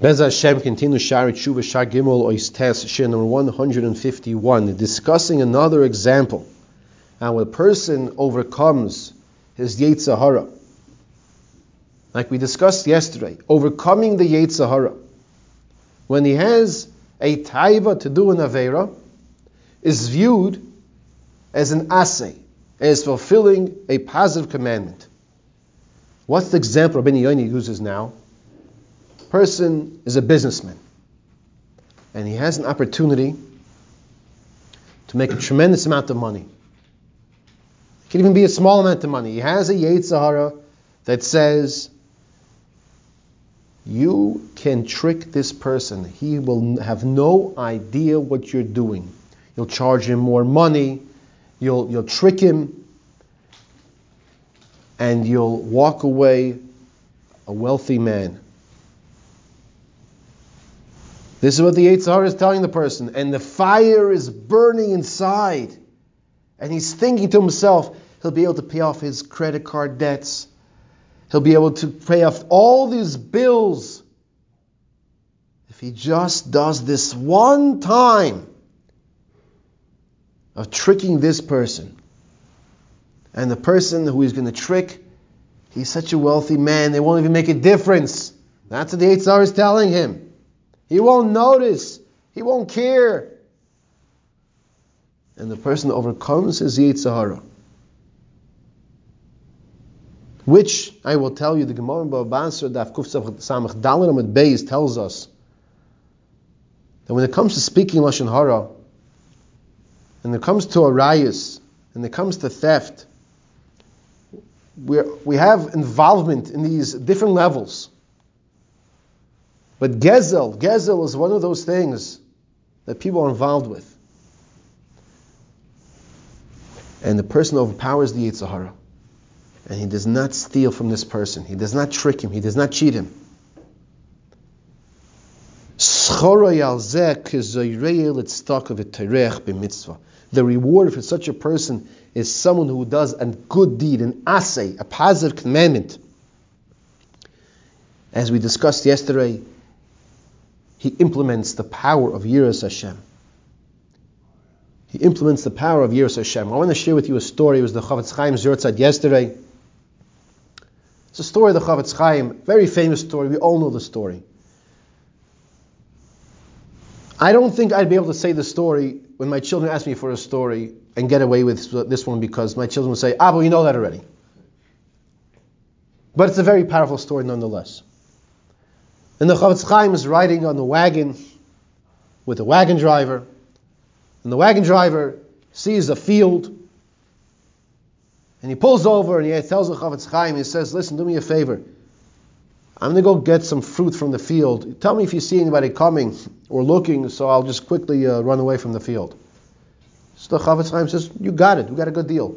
[0.00, 6.46] Bez Hashem continues Shaarei Teshuvah Shar Gimel Ois Tes Shir number 151, discussing another example.
[7.18, 9.12] When a person overcomes
[9.56, 10.46] his Yetzer Hara,
[12.14, 14.94] like we discussed yesterday, overcoming the Yetzer Hara,
[16.06, 16.86] when he has
[17.20, 18.94] a taiva to do an Avera,
[19.82, 20.64] is viewed
[21.52, 22.36] as an assay,
[22.78, 25.08] as fulfilling a positive commandment.
[26.26, 28.12] What's the example Rabbi Yonah uses now?
[29.30, 30.78] Person is a businessman
[32.14, 33.34] and he has an opportunity
[35.08, 36.44] to make a tremendous amount of money.
[38.06, 39.32] It can even be a small amount of money.
[39.32, 40.52] He has a Yetzer Hara
[41.04, 41.90] that says,
[43.84, 46.04] you can trick this person.
[46.04, 49.10] He will have no idea what you're doing.
[49.56, 51.00] You'll charge him more money.
[51.58, 52.86] You'll, you'll trick him.
[54.98, 56.58] And you'll walk away
[57.46, 58.40] a wealthy man.
[61.40, 63.14] This is what the Yitzhar is telling the person.
[63.14, 65.76] And the fire is burning inside.
[66.58, 70.48] And he's thinking to himself, he'll be able to pay off his credit card debts.
[71.30, 74.02] He'll be able to pay off all these bills.
[75.68, 78.48] If he just does this one time
[80.56, 81.96] of tricking this person.
[83.32, 85.04] And the person who he's going to trick,
[85.70, 88.32] he's such a wealthy man, they won't even make a difference.
[88.68, 90.27] That's what the Yitzhar is telling him.
[90.88, 92.00] He won't notice.
[92.34, 93.32] He won't care.
[95.36, 97.42] And the person overcomes his Yetzer Hara.
[100.44, 104.66] Which, I will tell you, the Gemara in Bava Basra, Daf Kuf Samach Dalet Beis
[104.66, 105.28] tells us
[107.06, 108.68] that when it comes to speaking Lashon Hara,
[110.24, 111.60] and it comes to arayas,
[111.94, 113.04] and it comes to theft,
[114.84, 117.90] we we have involvement in these different levels.
[119.78, 122.18] But Gezel, Gezel is one of those things
[122.86, 123.94] that people are involved with.
[127.02, 128.72] And the person overpowers the Yetzer Hara.
[129.68, 131.44] And he does not steal from this person.
[131.44, 132.32] He does not trick him.
[132.32, 133.14] He does not cheat him.
[140.32, 144.74] The reward for such a person is someone who does a good deed, an assay,
[144.78, 145.98] a positive commandment.
[148.12, 149.40] As we discussed yesterday,
[150.78, 152.96] he implements the power of Yiras Hashem.
[154.86, 156.50] He implements the power of Yiras Hashem.
[156.50, 157.58] I want to share with you a story.
[157.58, 159.36] It was the Chofetz Chaim Zurtzad yesterday.
[161.10, 163.28] It's a story of the Chofetz Chaim, very famous story.
[163.28, 164.22] We all know the story.
[167.20, 169.94] I don't think I'd be able to say the story when my children ask me
[169.94, 173.32] for a story and get away with this one because my children will say, ah,
[173.32, 174.00] but you know that already.
[176.14, 177.82] But it's a very powerful story nonetheless.
[179.20, 181.16] And the Chofetz Chaim is riding on the wagon
[182.24, 183.24] with the wagon driver,
[184.22, 185.18] and the wagon driver
[185.52, 186.46] sees a field,
[188.42, 191.16] and he pulls over and he tells the Chofetz Chaim, he says, "Listen, do me
[191.16, 191.60] a favor.
[192.80, 194.80] I'm going to go get some fruit from the field.
[194.80, 196.16] Tell me if you see anybody coming
[196.48, 199.18] or looking, so I'll just quickly uh, run away from the field."
[200.16, 201.68] So the Chofetz Chaim says, "You got it.
[201.68, 202.36] You got a good deal."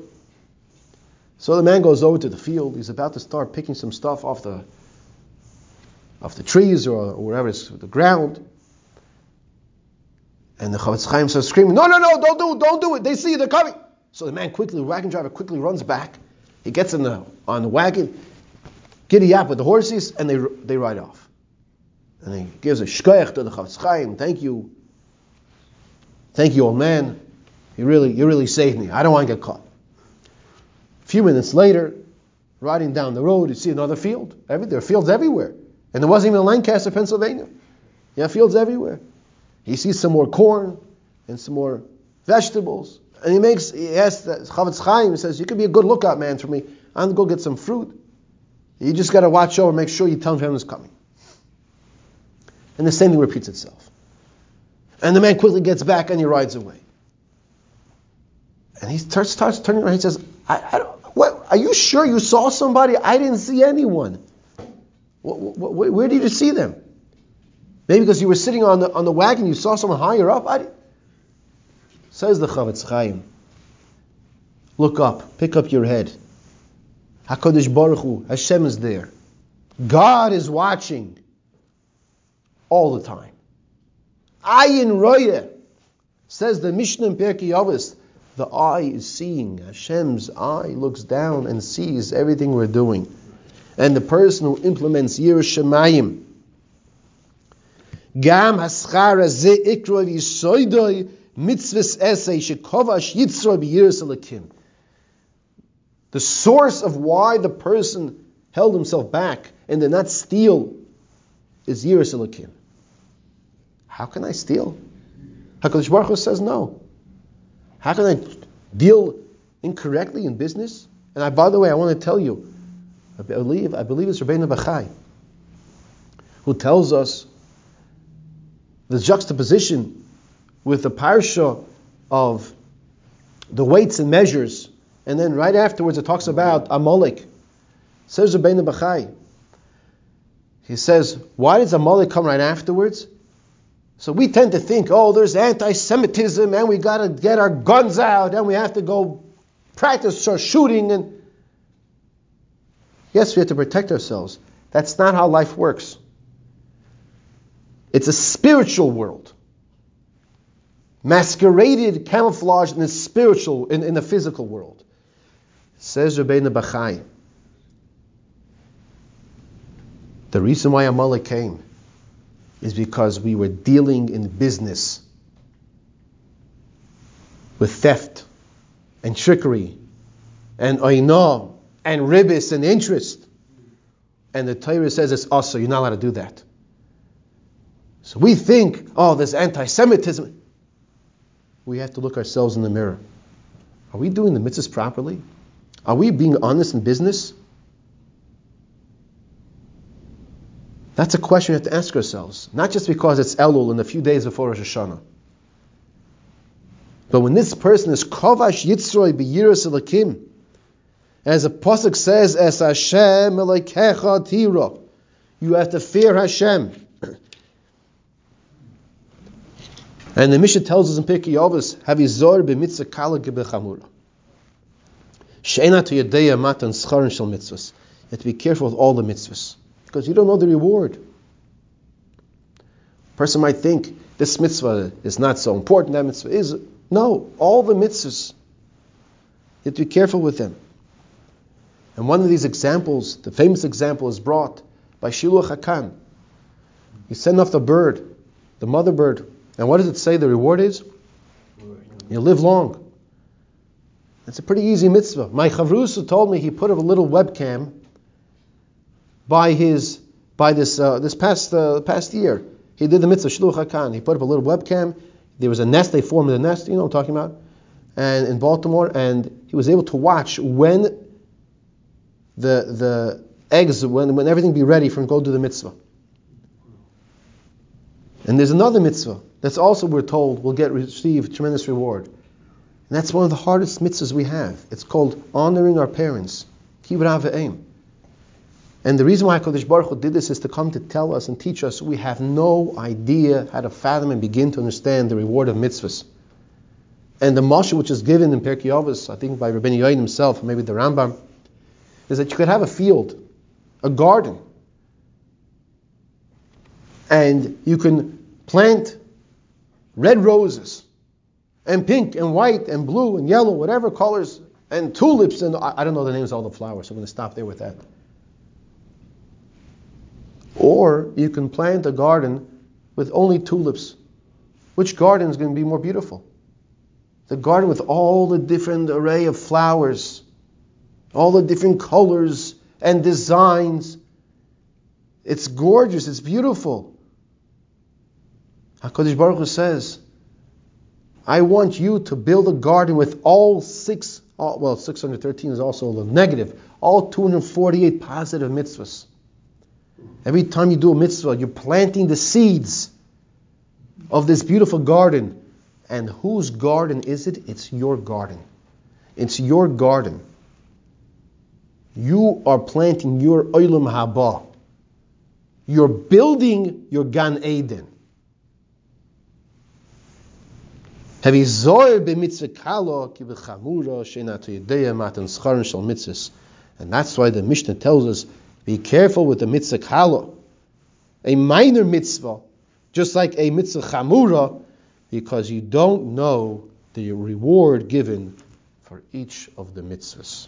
[1.38, 2.76] So the man goes over to the field.
[2.76, 4.64] He's about to start picking some stuff off the
[6.22, 8.48] of the trees or, or wherever it's the ground.
[10.60, 13.04] And the Chofetz Chaim starts screaming, No, no, no, don't do it, don't do it.
[13.04, 13.74] They see you, they're coming.
[14.12, 16.16] So the man quickly, the wagon driver quickly runs back.
[16.64, 18.20] He gets in the, on the wagon,
[19.08, 21.28] giddy up with the horses, and they, they ride off.
[22.22, 24.16] And he gives a shkoyach to the Chofetz Chaim.
[24.16, 24.70] Thank you.
[26.36, 27.20] Thank you, old man.
[27.78, 28.92] You really, you really saved me.
[28.92, 29.62] I don't want to get caught.
[31.04, 31.96] A few minutes later,
[32.60, 34.36] riding down the road, you see another field.
[34.48, 35.56] Every, there are fields everywhere.
[35.94, 37.48] And there wasn't even Lancaster, Pennsylvania.
[38.16, 39.00] You have fields everywhere.
[39.64, 40.78] He sees some more corn
[41.28, 41.84] and some more
[42.26, 43.00] vegetables.
[43.24, 46.18] And he makes, he asks Chofetz Chaim, he says, You could be a good lookout
[46.18, 46.64] man for me.
[46.96, 47.98] I'm going to go get some fruit.
[48.80, 50.90] You just got to watch over, make sure you tell him who's coming.
[52.78, 53.92] And the same thing repeats itself.
[55.04, 56.80] And the man quickly gets back and he rides away.
[58.82, 59.94] And he starts, starts turning around.
[59.94, 60.80] He says, I, I
[61.14, 62.98] what, Are you sure you saw somebody?
[62.98, 64.24] I didn't see anyone.
[65.24, 66.76] Where did you see them?
[67.88, 70.48] Maybe because you were sitting on the, on the wagon, you saw someone higher up.
[70.48, 70.68] I,
[72.10, 73.24] says the Chofetz Chaim.
[74.78, 76.12] Look up, pick up your head.
[77.28, 79.10] Hakadosh Baruch Hu, Hashem is there.
[79.86, 81.18] God is watching
[82.70, 83.32] all the time.
[84.44, 85.50] Ayin Roya
[86.28, 87.96] says the Mishnah in Pirkei Avos.
[88.38, 89.60] The eye is seeing.
[89.60, 93.14] Hashem's eye looks down and sees everything we're doing
[93.82, 96.24] and the person who implements Yiras Shamayim,
[98.20, 100.06] Gam haschara ze ikro
[101.36, 104.52] mitzvahs esei shekovash yitzro.
[106.12, 110.76] The source of why the person held himself back and did not steal
[111.66, 112.52] is yiris alakim.
[113.88, 114.78] How can I steal?
[115.62, 116.82] HaKadosh Baruch Hu says no.
[117.80, 118.20] How can I
[118.78, 119.16] deal
[119.64, 120.88] incorrectly in business?
[121.16, 122.54] And I, by the way, I want to tell you,
[123.20, 124.88] I believe, I believe it's Rabbeinu Bachai,
[126.46, 127.26] who tells us
[128.90, 130.06] the juxtaposition
[130.64, 131.64] with the parsha
[132.10, 132.52] of
[133.52, 134.70] the weights and measures,
[135.06, 137.26] and then right afterwards it talks about Amalek.
[138.08, 139.14] Says Rabbeinu Bachai.
[140.68, 143.08] He says, why does Amalek come right afterwards?
[143.98, 148.00] So we tend to think, oh, there's anti-Semitism, and we got to get our guns
[148.00, 149.24] out, and we have to go
[149.76, 150.92] practice our shooting.
[150.92, 151.21] And
[153.14, 154.40] yes, we have to protect ourselves.
[154.72, 155.98] That's not how life works.
[157.94, 159.34] It's a spiritual world,
[161.04, 164.84] masqueraded, camouflaged in the spiritual, in, in the physical world.
[165.78, 167.04] Says Rabbeinu Bachai.
[170.32, 171.62] The reason why Amalek came
[172.62, 175.02] is because we were dealing in business
[177.60, 178.24] with theft
[179.04, 179.78] and trickery
[180.58, 183.28] and oinah and ribis and interest.
[184.34, 186.44] And the Torah says it's also, you're not allowed to do that.
[188.04, 190.42] So we think, oh, there's anti Semitism.
[191.66, 193.00] We have to look ourselves in the mirror.
[193.94, 195.22] Are we doing the mitzvahs properly?
[195.86, 197.34] Are we being honest in business?
[200.96, 202.50] That's a question we have to ask ourselves.
[202.54, 205.02] Not just because it's Elul in a few days before Rosh Hashanah.
[207.10, 210.28] But when this person is Kovash Yitzroi B'yiras Elakim,
[211.26, 214.72] as the pasuk says, "Es Hashem Elokecha Tira,"
[215.40, 216.72] you have to fear Hashem.
[220.16, 223.84] and the Mishnah tells us in Pirkei Avos, "Havizor b'mitzvah kala gebechamura."
[225.44, 227.72] She'ena to yadeya matan scharin shel mitzvahs.
[227.72, 230.98] You have to be careful with all the mitzvahs because you don't know the reward.
[232.58, 236.56] A person might think this mitzvah is not so important, that mitzvah is.
[236.90, 238.34] No, all the mitzvahs.
[239.64, 240.56] You have to be careful with them.
[242.02, 244.64] And one of these examples, the famous example, is brought
[245.00, 245.94] by Shiluach Hakan.
[247.08, 248.16] You send off the bird,
[248.58, 250.84] the mother bird, and what does it say the reward is?
[252.10, 252.92] You live long.
[254.26, 255.28] It's a pretty easy mitzvah.
[255.28, 257.72] My chavrusa told me he put up a little webcam
[259.28, 259.98] by his
[260.38, 262.44] by this uh, this past uh, past year.
[262.78, 263.94] He did the mitzvah shluch hakan.
[263.94, 265.00] He put up a little webcam.
[265.38, 265.92] There was a nest.
[265.92, 266.68] They formed a nest.
[266.68, 267.40] You know what I'm talking about?
[267.96, 271.01] And in Baltimore, and he was able to watch when
[272.42, 275.74] the the eggs when when everything be ready from go do the mitzvah.
[278.26, 282.06] And there's another mitzvah that's also we're told will get receive tremendous reward.
[282.06, 284.60] And that's one of the hardest mitzvahs we have.
[284.70, 286.46] It's called honoring our parents.
[288.84, 291.30] And the reason why HaKadosh Baruch Hu did this is to come to tell us
[291.30, 295.16] and teach us we have no idea how to fathom and begin to understand the
[295.16, 296.04] reward of mitzvahs.
[297.22, 300.44] And the mashal which is given in Pirkei Avos, I think by Rabbi Yoin himself,
[300.44, 301.18] maybe the Rambam,
[302.12, 303.18] is that you could have a field,
[303.84, 304.38] a garden,
[307.10, 308.98] and you can plant
[309.96, 310.84] red roses,
[311.66, 315.94] and pink and white and blue and yellow, whatever colors, and tulips, and I don't
[315.94, 317.76] know the names of all the flowers, so I'm going to stop there with that.
[320.56, 322.46] Or you can plant a garden
[322.98, 323.96] with only tulips.
[324.76, 326.26] Which garden is going to be more beautiful?
[327.30, 330.24] The garden with all the different array of flowers,
[331.14, 333.98] all the different colors and designs.
[335.24, 336.98] It's gorgeous, it's beautiful.
[338.82, 340.00] HaKadosh Baruch Hu says,
[341.28, 345.88] I want you to build a garden with all six, well, 613 is also a
[345.88, 349.06] little negative, all 248 positive mitzvahs.
[350.26, 352.90] Every time you do a mitzvah, you're planting the seeds
[354.10, 355.38] of this beautiful garden.
[355.90, 357.50] And whose garden is it?
[357.50, 358.40] It's your garden.
[359.16, 360.22] It's your garden.
[361.96, 364.46] You are planting your oilam haba.
[365.68, 367.88] You're building your Gan Eden.
[371.24, 371.66] And that's
[377.18, 378.26] why the Mishnah tells us
[378.66, 380.30] be careful with the mitzvah kala,
[381.24, 382.40] a minor mitzvah,
[382.92, 384.64] just like a mitzvah chamura,
[385.12, 388.36] because you don't know the reward given
[388.84, 390.48] for each of the mitzvahs.